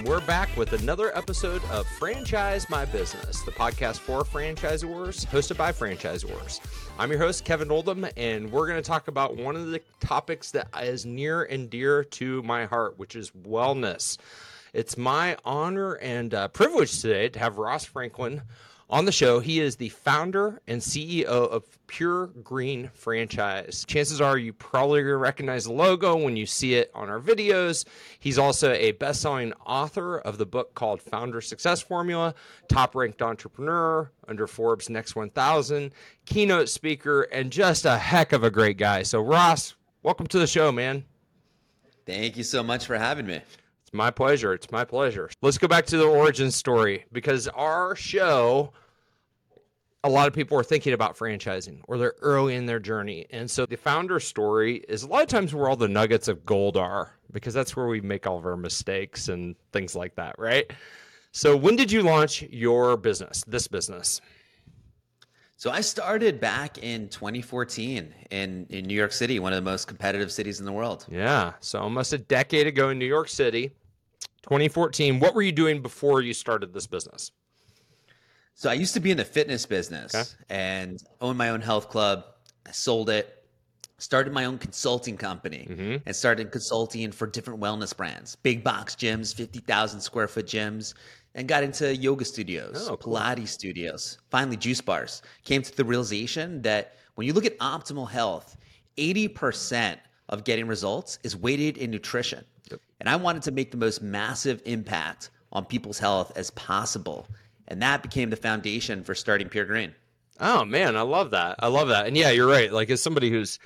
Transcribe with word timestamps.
and 0.00 0.08
we're 0.08 0.20
back 0.22 0.48
with 0.56 0.72
another 0.72 1.14
episode 1.14 1.62
of 1.66 1.86
Franchise 1.86 2.70
My 2.70 2.86
Business, 2.86 3.42
the 3.42 3.50
podcast 3.50 3.98
for 3.98 4.22
franchisors, 4.22 5.26
hosted 5.26 5.58
by 5.58 5.72
franchisors. 5.72 6.60
I'm 6.98 7.10
your 7.10 7.18
host, 7.18 7.44
Kevin 7.44 7.70
Oldham, 7.70 8.06
and 8.16 8.50
we're 8.50 8.66
going 8.66 8.82
to 8.82 8.88
talk 8.88 9.08
about 9.08 9.36
one 9.36 9.56
of 9.56 9.70
the 9.70 9.82
topics 10.00 10.52
that 10.52 10.68
is 10.82 11.04
near 11.04 11.42
and 11.42 11.68
dear 11.68 12.02
to 12.04 12.42
my 12.44 12.64
heart, 12.64 12.98
which 12.98 13.14
is 13.14 13.30
wellness. 13.46 14.16
It's 14.72 14.96
my 14.96 15.36
honor 15.44 15.94
and 15.94 16.32
uh, 16.32 16.48
privilege 16.48 16.98
today 16.98 17.28
to 17.28 17.38
have 17.38 17.58
Ross 17.58 17.84
Franklin 17.84 18.40
on 18.90 19.04
the 19.04 19.12
show. 19.12 19.38
He 19.38 19.60
is 19.60 19.76
the 19.76 19.88
founder 19.88 20.60
and 20.66 20.80
CEO 20.80 21.24
of 21.24 21.64
Pure 21.86 22.26
Green 22.42 22.90
Franchise. 22.92 23.84
Chances 23.86 24.20
are 24.20 24.36
you 24.36 24.52
probably 24.52 25.02
recognize 25.02 25.64
the 25.64 25.72
logo 25.72 26.16
when 26.16 26.36
you 26.36 26.44
see 26.44 26.74
it 26.74 26.90
on 26.94 27.08
our 27.08 27.20
videos. 27.20 27.84
He's 28.18 28.38
also 28.38 28.72
a 28.72 28.92
best 28.92 29.22
selling 29.22 29.52
author 29.64 30.18
of 30.18 30.38
the 30.38 30.46
book 30.46 30.74
called 30.74 31.00
Founder 31.00 31.40
Success 31.40 31.80
Formula, 31.80 32.34
top 32.68 32.94
ranked 32.96 33.22
entrepreneur 33.22 34.10
under 34.26 34.46
Forbes 34.46 34.90
Next 34.90 35.14
1000, 35.14 35.92
keynote 36.26 36.68
speaker, 36.68 37.22
and 37.22 37.52
just 37.52 37.84
a 37.84 37.96
heck 37.96 38.32
of 38.32 38.42
a 38.42 38.50
great 38.50 38.76
guy. 38.76 39.04
So, 39.04 39.20
Ross, 39.20 39.76
welcome 40.02 40.26
to 40.26 40.38
the 40.38 40.46
show, 40.48 40.72
man. 40.72 41.04
Thank 42.06 42.36
you 42.36 42.42
so 42.42 42.62
much 42.62 42.86
for 42.86 42.98
having 42.98 43.26
me. 43.26 43.40
It's 43.90 43.96
my 43.96 44.12
pleasure. 44.12 44.52
It's 44.52 44.70
my 44.70 44.84
pleasure. 44.84 45.28
Let's 45.42 45.58
go 45.58 45.66
back 45.66 45.84
to 45.86 45.96
the 45.96 46.04
origin 46.04 46.52
story 46.52 47.06
because 47.10 47.48
our 47.48 47.96
show 47.96 48.72
a 50.04 50.08
lot 50.08 50.28
of 50.28 50.32
people 50.32 50.56
are 50.56 50.62
thinking 50.62 50.92
about 50.92 51.16
franchising 51.16 51.80
or 51.88 51.98
they're 51.98 52.14
early 52.22 52.54
in 52.54 52.66
their 52.66 52.78
journey. 52.78 53.26
And 53.30 53.50
so 53.50 53.66
the 53.66 53.76
founder 53.76 54.20
story 54.20 54.76
is 54.88 55.02
a 55.02 55.08
lot 55.08 55.22
of 55.22 55.28
times 55.28 55.52
where 55.52 55.68
all 55.68 55.74
the 55.74 55.88
nuggets 55.88 56.28
of 56.28 56.46
gold 56.46 56.76
are 56.76 57.16
because 57.32 57.52
that's 57.52 57.74
where 57.74 57.88
we 57.88 58.00
make 58.00 58.28
all 58.28 58.38
of 58.38 58.46
our 58.46 58.56
mistakes 58.56 59.26
and 59.26 59.56
things 59.72 59.96
like 59.96 60.14
that, 60.14 60.38
right? 60.38 60.72
So 61.32 61.56
when 61.56 61.74
did 61.74 61.90
you 61.90 62.02
launch 62.02 62.42
your 62.42 62.96
business, 62.96 63.42
this 63.48 63.66
business? 63.66 64.20
So 65.56 65.72
I 65.72 65.80
started 65.80 66.40
back 66.40 66.78
in 66.78 67.08
2014 67.08 68.14
in, 68.30 68.66
in 68.70 68.84
New 68.86 68.94
York 68.94 69.12
City, 69.12 69.40
one 69.40 69.52
of 69.52 69.62
the 69.62 69.68
most 69.68 69.88
competitive 69.88 70.30
cities 70.30 70.60
in 70.60 70.64
the 70.64 70.72
world. 70.72 71.06
Yeah. 71.10 71.54
So 71.58 71.80
almost 71.80 72.12
a 72.12 72.18
decade 72.18 72.68
ago 72.68 72.90
in 72.90 72.98
New 73.00 73.04
York 73.04 73.28
City, 73.28 73.72
2014. 74.42 75.20
What 75.20 75.34
were 75.34 75.42
you 75.42 75.52
doing 75.52 75.82
before 75.82 76.20
you 76.22 76.34
started 76.34 76.72
this 76.72 76.86
business? 76.86 77.32
So 78.54 78.68
I 78.68 78.74
used 78.74 78.94
to 78.94 79.00
be 79.00 79.10
in 79.10 79.16
the 79.16 79.24
fitness 79.24 79.64
business 79.64 80.14
okay. 80.14 80.28
and 80.50 81.02
owned 81.20 81.38
my 81.38 81.50
own 81.50 81.60
health 81.60 81.88
club. 81.88 82.24
I 82.66 82.72
sold 82.72 83.08
it, 83.08 83.44
started 83.98 84.32
my 84.32 84.44
own 84.44 84.58
consulting 84.58 85.16
company, 85.16 85.66
mm-hmm. 85.70 85.96
and 86.04 86.14
started 86.14 86.52
consulting 86.52 87.10
for 87.10 87.26
different 87.26 87.60
wellness 87.60 87.96
brands, 87.96 88.36
big 88.36 88.62
box 88.62 88.94
gyms, 88.94 89.34
50,000 89.34 90.00
square 90.00 90.28
foot 90.28 90.46
gyms, 90.46 90.94
and 91.34 91.48
got 91.48 91.62
into 91.62 91.94
yoga 91.96 92.24
studios, 92.24 92.88
oh, 92.88 92.96
cool. 92.96 93.14
Pilates 93.14 93.48
studios, 93.48 94.18
finally 94.30 94.56
juice 94.56 94.80
bars. 94.80 95.22
Came 95.44 95.62
to 95.62 95.74
the 95.74 95.84
realization 95.84 96.60
that 96.62 96.96
when 97.14 97.26
you 97.26 97.32
look 97.32 97.46
at 97.46 97.58
optimal 97.60 98.08
health, 98.08 98.56
80% 98.98 99.96
of 100.28 100.44
getting 100.44 100.66
results 100.66 101.18
is 101.22 101.36
weighted 101.36 101.78
in 101.78 101.90
nutrition. 101.90 102.44
And 103.00 103.08
I 103.08 103.16
wanted 103.16 103.42
to 103.44 103.50
make 103.50 103.70
the 103.70 103.76
most 103.76 104.02
massive 104.02 104.62
impact 104.66 105.30
on 105.52 105.64
people's 105.64 105.98
health 105.98 106.32
as 106.36 106.50
possible. 106.50 107.26
And 107.68 107.82
that 107.82 108.02
became 108.02 108.30
the 108.30 108.36
foundation 108.36 109.02
for 109.02 109.14
starting 109.14 109.48
Pure 109.48 109.64
Green. 109.64 109.94
Oh 110.38 110.64
man, 110.64 110.96
I 110.96 111.02
love 111.02 111.30
that. 111.30 111.56
I 111.58 111.68
love 111.68 111.88
that. 111.88 112.06
And 112.06 112.16
yeah, 112.16 112.30
you're 112.30 112.48
right. 112.48 112.72
Like 112.72 112.90
as 112.90 113.02
somebody 113.02 113.30
who's 113.30 113.58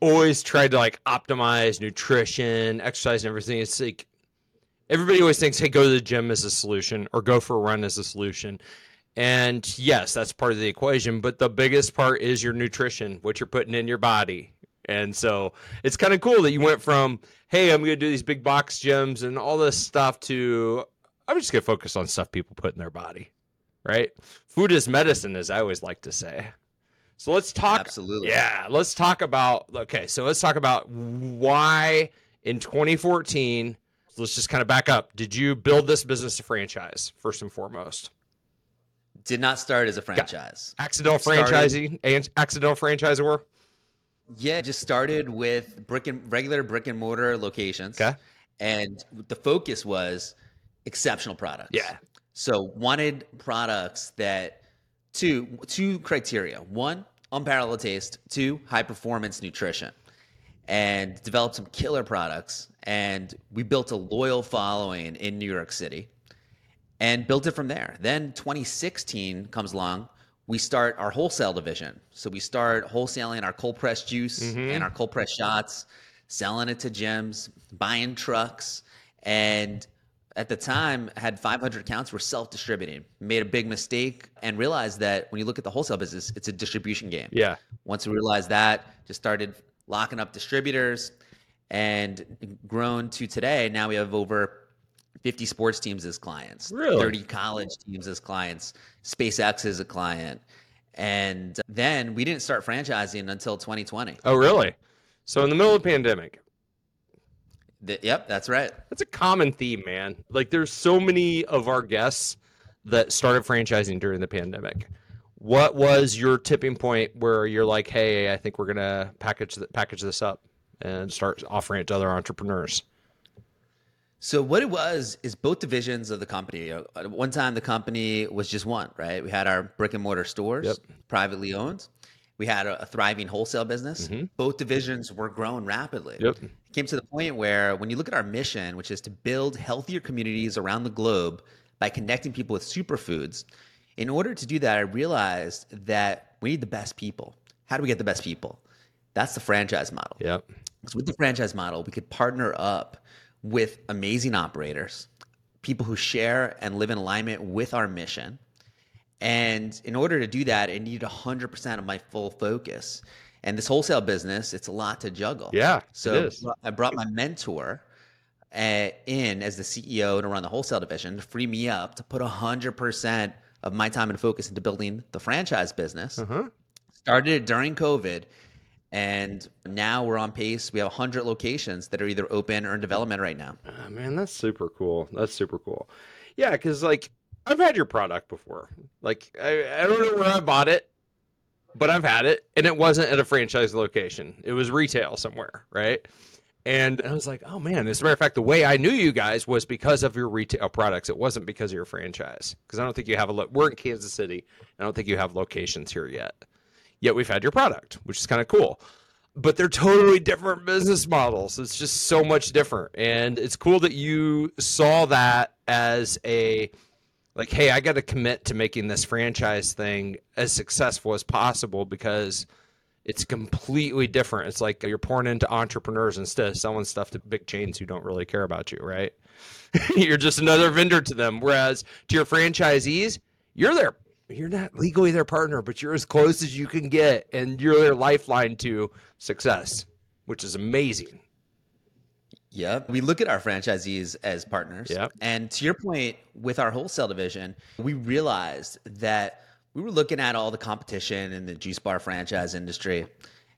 always 0.00 0.42
tried 0.42 0.72
to 0.72 0.78
like 0.78 1.02
optimize 1.04 1.80
nutrition, 1.80 2.80
exercise 2.80 3.24
and 3.24 3.30
everything, 3.30 3.58
it's 3.58 3.80
like 3.80 4.06
everybody 4.88 5.20
always 5.20 5.38
thinks, 5.38 5.58
hey, 5.58 5.68
go 5.68 5.84
to 5.84 5.88
the 5.88 6.00
gym 6.00 6.30
as 6.30 6.44
a 6.44 6.50
solution 6.50 7.08
or 7.12 7.22
go 7.22 7.40
for 7.40 7.56
a 7.56 7.60
run 7.60 7.84
as 7.84 7.98
a 7.98 8.04
solution. 8.04 8.60
And 9.16 9.78
yes, 9.78 10.14
that's 10.14 10.32
part 10.32 10.52
of 10.52 10.58
the 10.58 10.68
equation, 10.68 11.20
but 11.20 11.38
the 11.38 11.48
biggest 11.48 11.94
part 11.94 12.20
is 12.20 12.42
your 12.42 12.52
nutrition, 12.52 13.18
what 13.22 13.40
you're 13.40 13.46
putting 13.46 13.74
in 13.74 13.88
your 13.88 13.98
body. 13.98 14.52
And 14.90 15.14
so 15.14 15.52
it's 15.84 15.96
kind 15.96 16.12
of 16.12 16.20
cool 16.20 16.42
that 16.42 16.50
you 16.50 16.60
went 16.60 16.82
from, 16.82 17.20
hey, 17.46 17.72
I'm 17.72 17.78
going 17.78 17.90
to 17.92 17.96
do 17.96 18.10
these 18.10 18.24
big 18.24 18.42
box 18.42 18.80
gyms 18.80 19.22
and 19.22 19.38
all 19.38 19.56
this 19.56 19.76
stuff 19.76 20.18
to, 20.20 20.84
I'm 21.28 21.38
just 21.38 21.52
going 21.52 21.62
to 21.62 21.66
focus 21.66 21.94
on 21.94 22.08
stuff 22.08 22.32
people 22.32 22.56
put 22.56 22.74
in 22.74 22.78
their 22.80 22.90
body, 22.90 23.30
right? 23.84 24.10
Food 24.48 24.72
is 24.72 24.88
medicine, 24.88 25.36
as 25.36 25.48
I 25.48 25.60
always 25.60 25.80
like 25.84 26.00
to 26.02 26.12
say. 26.12 26.48
So 27.18 27.30
let's 27.32 27.52
talk. 27.52 27.80
Absolutely. 27.80 28.30
Yeah, 28.30 28.66
let's 28.68 28.94
talk 28.94 29.22
about. 29.22 29.66
Okay, 29.72 30.08
so 30.08 30.24
let's 30.24 30.40
talk 30.40 30.56
about 30.56 30.88
why 30.88 32.10
in 32.42 32.58
2014. 32.58 33.76
Let's 34.16 34.34
just 34.34 34.48
kind 34.48 34.60
of 34.60 34.66
back 34.66 34.88
up. 34.88 35.14
Did 35.14 35.36
you 35.36 35.54
build 35.54 35.86
this 35.86 36.02
business 36.02 36.40
a 36.40 36.42
franchise 36.42 37.12
first 37.18 37.42
and 37.42 37.52
foremost? 37.52 38.10
Did 39.24 39.40
not 39.40 39.58
start 39.58 39.86
as 39.86 39.98
a 39.98 40.02
franchise. 40.02 40.74
Accidental 40.78 41.18
franchising, 41.18 42.28
accidental 42.36 42.74
franchisor. 42.74 43.42
Yeah, 44.36 44.60
just 44.60 44.80
started 44.80 45.28
with 45.28 45.86
brick 45.86 46.06
and 46.06 46.30
regular 46.30 46.62
brick 46.62 46.86
and 46.86 46.98
mortar 46.98 47.36
locations. 47.36 48.00
Okay. 48.00 48.16
And 48.60 49.02
the 49.28 49.34
focus 49.34 49.84
was 49.84 50.34
exceptional 50.86 51.34
products. 51.34 51.70
Yeah. 51.72 51.96
So 52.32 52.72
wanted 52.76 53.26
products 53.38 54.12
that 54.16 54.62
two 55.12 55.58
two 55.66 55.98
criteria. 56.00 56.58
One, 56.58 57.04
unparalleled 57.32 57.80
taste. 57.80 58.18
Two, 58.28 58.60
high 58.66 58.82
performance 58.82 59.42
nutrition. 59.42 59.92
And 60.68 61.20
developed 61.22 61.56
some 61.56 61.66
killer 61.66 62.04
products. 62.04 62.68
And 62.84 63.34
we 63.50 63.62
built 63.62 63.90
a 63.90 63.96
loyal 63.96 64.42
following 64.42 65.16
in 65.16 65.38
New 65.38 65.50
York 65.50 65.72
City 65.72 66.08
and 67.00 67.26
built 67.26 67.46
it 67.46 67.52
from 67.52 67.66
there. 67.66 67.96
Then 68.00 68.32
2016 68.32 69.46
comes 69.46 69.72
along. 69.72 70.08
We 70.50 70.58
start 70.58 70.96
our 70.98 71.12
wholesale 71.12 71.52
division. 71.52 72.00
So 72.10 72.28
we 72.28 72.40
start 72.40 72.88
wholesaling 72.88 73.44
our 73.44 73.52
cold 73.52 73.76
pressed 73.76 74.08
juice 74.08 74.40
mm-hmm. 74.42 74.58
and 74.58 74.82
our 74.82 74.90
cold 74.90 75.12
pressed 75.12 75.38
shots, 75.38 75.86
selling 76.26 76.68
it 76.68 76.80
to 76.80 76.90
gyms, 76.90 77.50
buying 77.78 78.16
trucks, 78.16 78.82
and 79.22 79.86
at 80.34 80.48
the 80.48 80.56
time 80.56 81.08
had 81.16 81.38
500 81.38 81.80
accounts 81.80 82.12
were 82.12 82.18
self-distributing 82.18 83.04
made 83.20 83.42
a 83.42 83.44
big 83.44 83.68
mistake 83.68 84.28
and 84.42 84.58
realized 84.58 84.98
that 84.98 85.30
when 85.30 85.38
you 85.38 85.44
look 85.44 85.58
at 85.58 85.64
the 85.64 85.70
wholesale 85.70 85.96
business 85.96 86.32
it's 86.36 86.46
a 86.46 86.52
distribution 86.52 87.10
game 87.10 87.28
yeah 87.32 87.56
once 87.84 88.06
we 88.06 88.12
realized 88.12 88.48
that 88.48 88.86
just 89.06 89.20
started 89.20 89.56
locking 89.88 90.20
up 90.20 90.32
distributors 90.32 91.10
and 91.70 92.24
grown 92.68 93.10
to 93.10 93.26
today 93.26 93.68
now 93.68 93.88
we 93.88 93.96
have 93.96 94.14
over 94.14 94.59
50 95.22 95.46
sports 95.46 95.80
teams 95.80 96.04
as 96.04 96.18
clients 96.18 96.70
really? 96.72 97.00
30 97.00 97.22
college 97.22 97.76
teams 97.86 98.06
as 98.06 98.20
clients 98.20 98.72
spacex 99.04 99.64
is 99.64 99.80
a 99.80 99.84
client 99.84 100.40
and 100.94 101.60
then 101.68 102.14
we 102.14 102.24
didn't 102.24 102.42
start 102.42 102.64
franchising 102.64 103.30
until 103.30 103.56
2020 103.56 104.18
oh 104.24 104.34
really 104.34 104.74
so 105.24 105.44
in 105.44 105.50
the 105.50 105.56
middle 105.56 105.74
of 105.74 105.82
the 105.82 105.88
pandemic 105.88 106.40
the, 107.82 107.98
yep, 108.02 108.28
that's 108.28 108.48
right. 108.48 108.70
That's 108.90 109.02
a 109.02 109.06
common 109.06 109.52
theme, 109.52 109.82
man. 109.86 110.16
Like 110.30 110.50
there's 110.50 110.72
so 110.72 111.00
many 111.00 111.44
of 111.46 111.68
our 111.68 111.82
guests 111.82 112.36
that 112.84 113.12
started 113.12 113.44
franchising 113.44 114.00
during 114.00 114.20
the 114.20 114.28
pandemic. 114.28 114.88
What 115.36 115.74
was 115.74 116.18
your 116.18 116.36
tipping 116.36 116.76
point 116.76 117.14
where 117.16 117.46
you're 117.46 117.64
like, 117.64 117.88
"Hey, 117.88 118.32
I 118.32 118.36
think 118.36 118.58
we're 118.58 118.66
gonna 118.66 119.12
package 119.18 119.58
package 119.72 120.02
this 120.02 120.20
up 120.20 120.42
and 120.82 121.10
start 121.10 121.42
offering 121.48 121.80
it 121.80 121.86
to 121.86 121.94
other 121.94 122.10
entrepreneurs"? 122.10 122.82
So 124.22 124.42
what 124.42 124.62
it 124.62 124.68
was 124.68 125.16
is 125.22 125.34
both 125.34 125.60
divisions 125.60 126.10
of 126.10 126.20
the 126.20 126.26
company. 126.26 126.70
At 126.70 127.10
one 127.10 127.30
time, 127.30 127.54
the 127.54 127.62
company 127.62 128.26
was 128.26 128.48
just 128.48 128.66
one, 128.66 128.90
right? 128.98 129.24
We 129.24 129.30
had 129.30 129.46
our 129.46 129.62
brick 129.62 129.94
and 129.94 130.02
mortar 130.02 130.24
stores, 130.24 130.66
yep. 130.66 130.76
privately 131.08 131.54
owned. 131.54 131.88
We 132.36 132.44
had 132.44 132.66
a, 132.66 132.82
a 132.82 132.86
thriving 132.86 133.28
wholesale 133.28 133.64
business. 133.64 134.08
Mm-hmm. 134.08 134.26
Both 134.36 134.58
divisions 134.58 135.10
were 135.10 135.30
growing 135.30 135.64
rapidly. 135.64 136.16
Yep. 136.20 136.36
It 136.42 136.50
came 136.74 136.86
to 136.86 136.96
the 136.96 137.02
point 137.02 137.36
where 137.36 137.76
when 137.76 137.88
you 137.88 137.96
look 137.96 138.08
at 138.08 138.14
our 138.14 138.22
mission, 138.22 138.76
which 138.76 138.90
is 138.90 139.00
to 139.02 139.10
build 139.10 139.56
healthier 139.56 140.00
communities 140.00 140.58
around 140.58 140.84
the 140.84 140.90
globe 140.90 141.42
by 141.78 141.88
connecting 141.88 142.32
people 142.32 142.52
with 142.52 142.62
superfoods, 142.62 143.44
in 143.96 144.10
order 144.10 144.34
to 144.34 144.46
do 144.46 144.58
that, 144.58 144.76
I 144.76 144.80
realized 144.80 145.66
that 145.86 146.36
we 146.42 146.50
need 146.50 146.60
the 146.60 146.66
best 146.66 146.96
people. 146.96 147.36
How 147.66 147.78
do 147.78 147.82
we 147.82 147.88
get 147.88 147.98
the 147.98 148.04
best 148.04 148.22
people? 148.22 148.58
That's 149.14 149.34
the 149.34 149.40
franchise 149.40 149.92
model. 149.92 150.16
Yep. 150.20 150.44
So 150.88 150.96
with 150.96 151.06
the 151.06 151.14
franchise 151.14 151.54
model, 151.54 151.82
we 151.82 151.92
could 151.92 152.08
partner 152.10 152.54
up 152.58 152.98
with 153.42 153.78
amazing 153.88 154.34
operators, 154.34 155.08
people 155.62 155.86
who 155.86 155.96
share 155.96 156.56
and 156.60 156.78
live 156.78 156.90
in 156.90 156.98
alignment 156.98 157.42
with 157.42 157.74
our 157.74 157.88
mission 157.88 158.38
and 159.20 159.80
in 159.84 159.94
order 159.94 160.18
to 160.18 160.26
do 160.26 160.44
that, 160.44 160.70
it 160.70 160.82
needed 160.82 161.06
100% 161.06 161.78
of 161.78 161.84
my 161.84 161.98
full 161.98 162.30
focus. 162.30 163.02
And 163.42 163.56
this 163.56 163.66
wholesale 163.66 164.00
business, 164.00 164.54
it's 164.54 164.68
a 164.68 164.72
lot 164.72 165.00
to 165.02 165.10
juggle. 165.10 165.50
Yeah. 165.52 165.80
So 165.92 166.30
I 166.62 166.70
brought 166.70 166.94
my 166.94 167.04
mentor 167.06 167.82
uh, 168.54 168.88
in 169.06 169.42
as 169.42 169.56
the 169.56 169.62
CEO 169.62 170.20
to 170.20 170.28
run 170.28 170.42
the 170.42 170.48
wholesale 170.48 170.80
division 170.80 171.16
to 171.16 171.22
free 171.22 171.46
me 171.46 171.68
up 171.68 171.94
to 171.96 172.02
put 172.02 172.22
100% 172.22 173.32
of 173.62 173.74
my 173.74 173.88
time 173.88 174.10
and 174.10 174.18
focus 174.18 174.48
into 174.48 174.60
building 174.60 175.02
the 175.12 175.20
franchise 175.20 175.72
business. 175.72 176.18
Uh-huh. 176.18 176.44
Started 176.94 177.32
it 177.32 177.46
during 177.46 177.74
COVID. 177.74 178.24
And 178.92 179.48
now 179.66 180.04
we're 180.04 180.18
on 180.18 180.32
pace. 180.32 180.72
We 180.72 180.80
have 180.80 180.88
100 180.88 181.24
locations 181.24 181.88
that 181.88 182.02
are 182.02 182.08
either 182.08 182.26
open 182.30 182.66
or 182.66 182.74
in 182.74 182.80
development 182.80 183.22
right 183.22 183.36
now. 183.36 183.56
Oh, 183.64 183.90
man, 183.90 184.16
that's 184.16 184.32
super 184.32 184.68
cool. 184.68 185.08
That's 185.12 185.32
super 185.32 185.58
cool. 185.58 185.88
Yeah, 186.36 186.50
because 186.50 186.82
like 186.82 187.10
I've 187.46 187.58
had 187.58 187.76
your 187.76 187.84
product 187.84 188.28
before. 188.28 188.68
Like 189.02 189.30
I, 189.40 189.82
I 189.82 189.86
don't 189.86 190.00
know 190.00 190.20
where 190.20 190.34
I 190.34 190.40
bought 190.40 190.68
it, 190.68 190.88
but 191.74 191.90
I've 191.90 192.04
had 192.04 192.24
it, 192.24 192.46
and 192.56 192.66
it 192.66 192.76
wasn't 192.76 193.10
at 193.10 193.18
a 193.18 193.24
franchise 193.24 193.74
location. 193.74 194.34
It 194.44 194.52
was 194.52 194.70
retail 194.70 195.16
somewhere, 195.16 195.66
right? 195.70 196.06
And 196.66 197.00
I 197.02 197.12
was 197.12 197.26
like, 197.26 197.42
oh 197.46 197.58
man, 197.58 197.88
as 197.88 198.00
a 198.00 198.04
matter 198.04 198.12
of 198.12 198.18
fact, 198.18 198.34
the 198.34 198.42
way 198.42 198.64
I 198.64 198.76
knew 198.76 198.90
you 198.90 199.12
guys 199.12 199.46
was 199.46 199.64
because 199.64 200.02
of 200.02 200.14
your 200.14 200.28
retail 200.28 200.68
products. 200.68 201.08
It 201.08 201.16
wasn't 201.16 201.46
because 201.46 201.72
of 201.72 201.76
your 201.76 201.86
franchise. 201.86 202.54
Because 202.66 202.78
I 202.78 202.84
don't 202.84 202.94
think 202.94 203.08
you 203.08 203.16
have 203.16 203.30
a 203.30 203.32
look. 203.32 203.50
We're 203.50 203.70
in 203.70 203.76
Kansas 203.76 204.12
City. 204.12 204.44
I 204.78 204.82
don't 204.82 204.94
think 204.94 205.08
you 205.08 205.16
have 205.16 205.34
locations 205.34 205.90
here 205.90 206.06
yet. 206.06 206.44
Yet 207.00 207.14
we've 207.14 207.28
had 207.28 207.42
your 207.42 207.52
product, 207.52 207.94
which 208.04 208.18
is 208.18 208.26
kind 208.26 208.40
of 208.40 208.48
cool. 208.48 208.80
But 209.36 209.56
they're 209.56 209.68
totally 209.68 210.18
different 210.18 210.66
business 210.66 211.06
models. 211.06 211.58
It's 211.58 211.78
just 211.78 212.08
so 212.08 212.22
much 212.22 212.52
different. 212.52 212.90
And 212.96 213.38
it's 213.38 213.56
cool 213.56 213.80
that 213.80 213.92
you 213.92 214.52
saw 214.58 215.06
that 215.06 215.54
as 215.66 216.18
a 216.24 216.70
like, 217.34 217.50
hey, 217.50 217.70
I 217.70 217.80
got 217.80 217.94
to 217.94 218.02
commit 218.02 218.44
to 218.46 218.54
making 218.54 218.88
this 218.88 219.04
franchise 219.04 219.72
thing 219.72 220.16
as 220.36 220.52
successful 220.52 221.14
as 221.14 221.22
possible 221.22 221.84
because 221.84 222.46
it's 223.04 223.24
completely 223.24 224.06
different. 224.06 224.48
It's 224.48 224.60
like 224.60 224.82
you're 224.82 224.98
pouring 224.98 225.26
into 225.26 225.50
entrepreneurs 225.50 226.18
instead 226.18 226.48
of 226.48 226.56
selling 226.56 226.84
stuff 226.84 227.10
to 227.12 227.18
big 227.18 227.46
chains 227.46 227.78
who 227.78 227.86
don't 227.86 228.04
really 228.04 228.24
care 228.24 228.42
about 228.42 228.72
you, 228.72 228.78
right? 228.82 229.12
you're 229.96 230.16
just 230.16 230.38
another 230.38 230.70
vendor 230.70 231.00
to 231.00 231.14
them. 231.14 231.40
Whereas 231.40 231.84
to 232.08 232.16
your 232.16 232.26
franchisees, 232.26 233.18
you're 233.54 233.74
their 233.74 233.96
you're 234.30 234.48
not 234.48 234.74
legally 234.78 235.10
their 235.10 235.24
partner, 235.24 235.62
but 235.62 235.82
you're 235.82 235.94
as 235.94 236.04
close 236.04 236.42
as 236.42 236.56
you 236.56 236.66
can 236.66 236.88
get, 236.88 237.26
and 237.32 237.60
you're 237.60 237.80
their 237.80 237.94
lifeline 237.94 238.56
to 238.56 238.90
success, 239.18 239.86
which 240.26 240.44
is 240.44 240.54
amazing. 240.54 241.20
Yeah, 242.52 242.80
We 242.88 243.00
look 243.00 243.20
at 243.20 243.28
our 243.28 243.38
franchisees 243.38 244.16
as 244.24 244.44
partners. 244.44 244.88
Yep. 244.90 245.12
And 245.20 245.50
to 245.52 245.64
your 245.64 245.74
point, 245.74 246.16
with 246.34 246.58
our 246.58 246.72
wholesale 246.72 247.06
division, 247.06 247.54
we 247.78 247.94
realized 247.94 248.78
that 248.98 249.44
we 249.74 249.82
were 249.82 249.92
looking 249.92 250.18
at 250.18 250.34
all 250.34 250.50
the 250.50 250.58
competition 250.58 251.32
in 251.32 251.46
the 251.46 251.54
juice 251.54 251.78
bar 251.78 252.00
franchise 252.00 252.56
industry, 252.56 253.06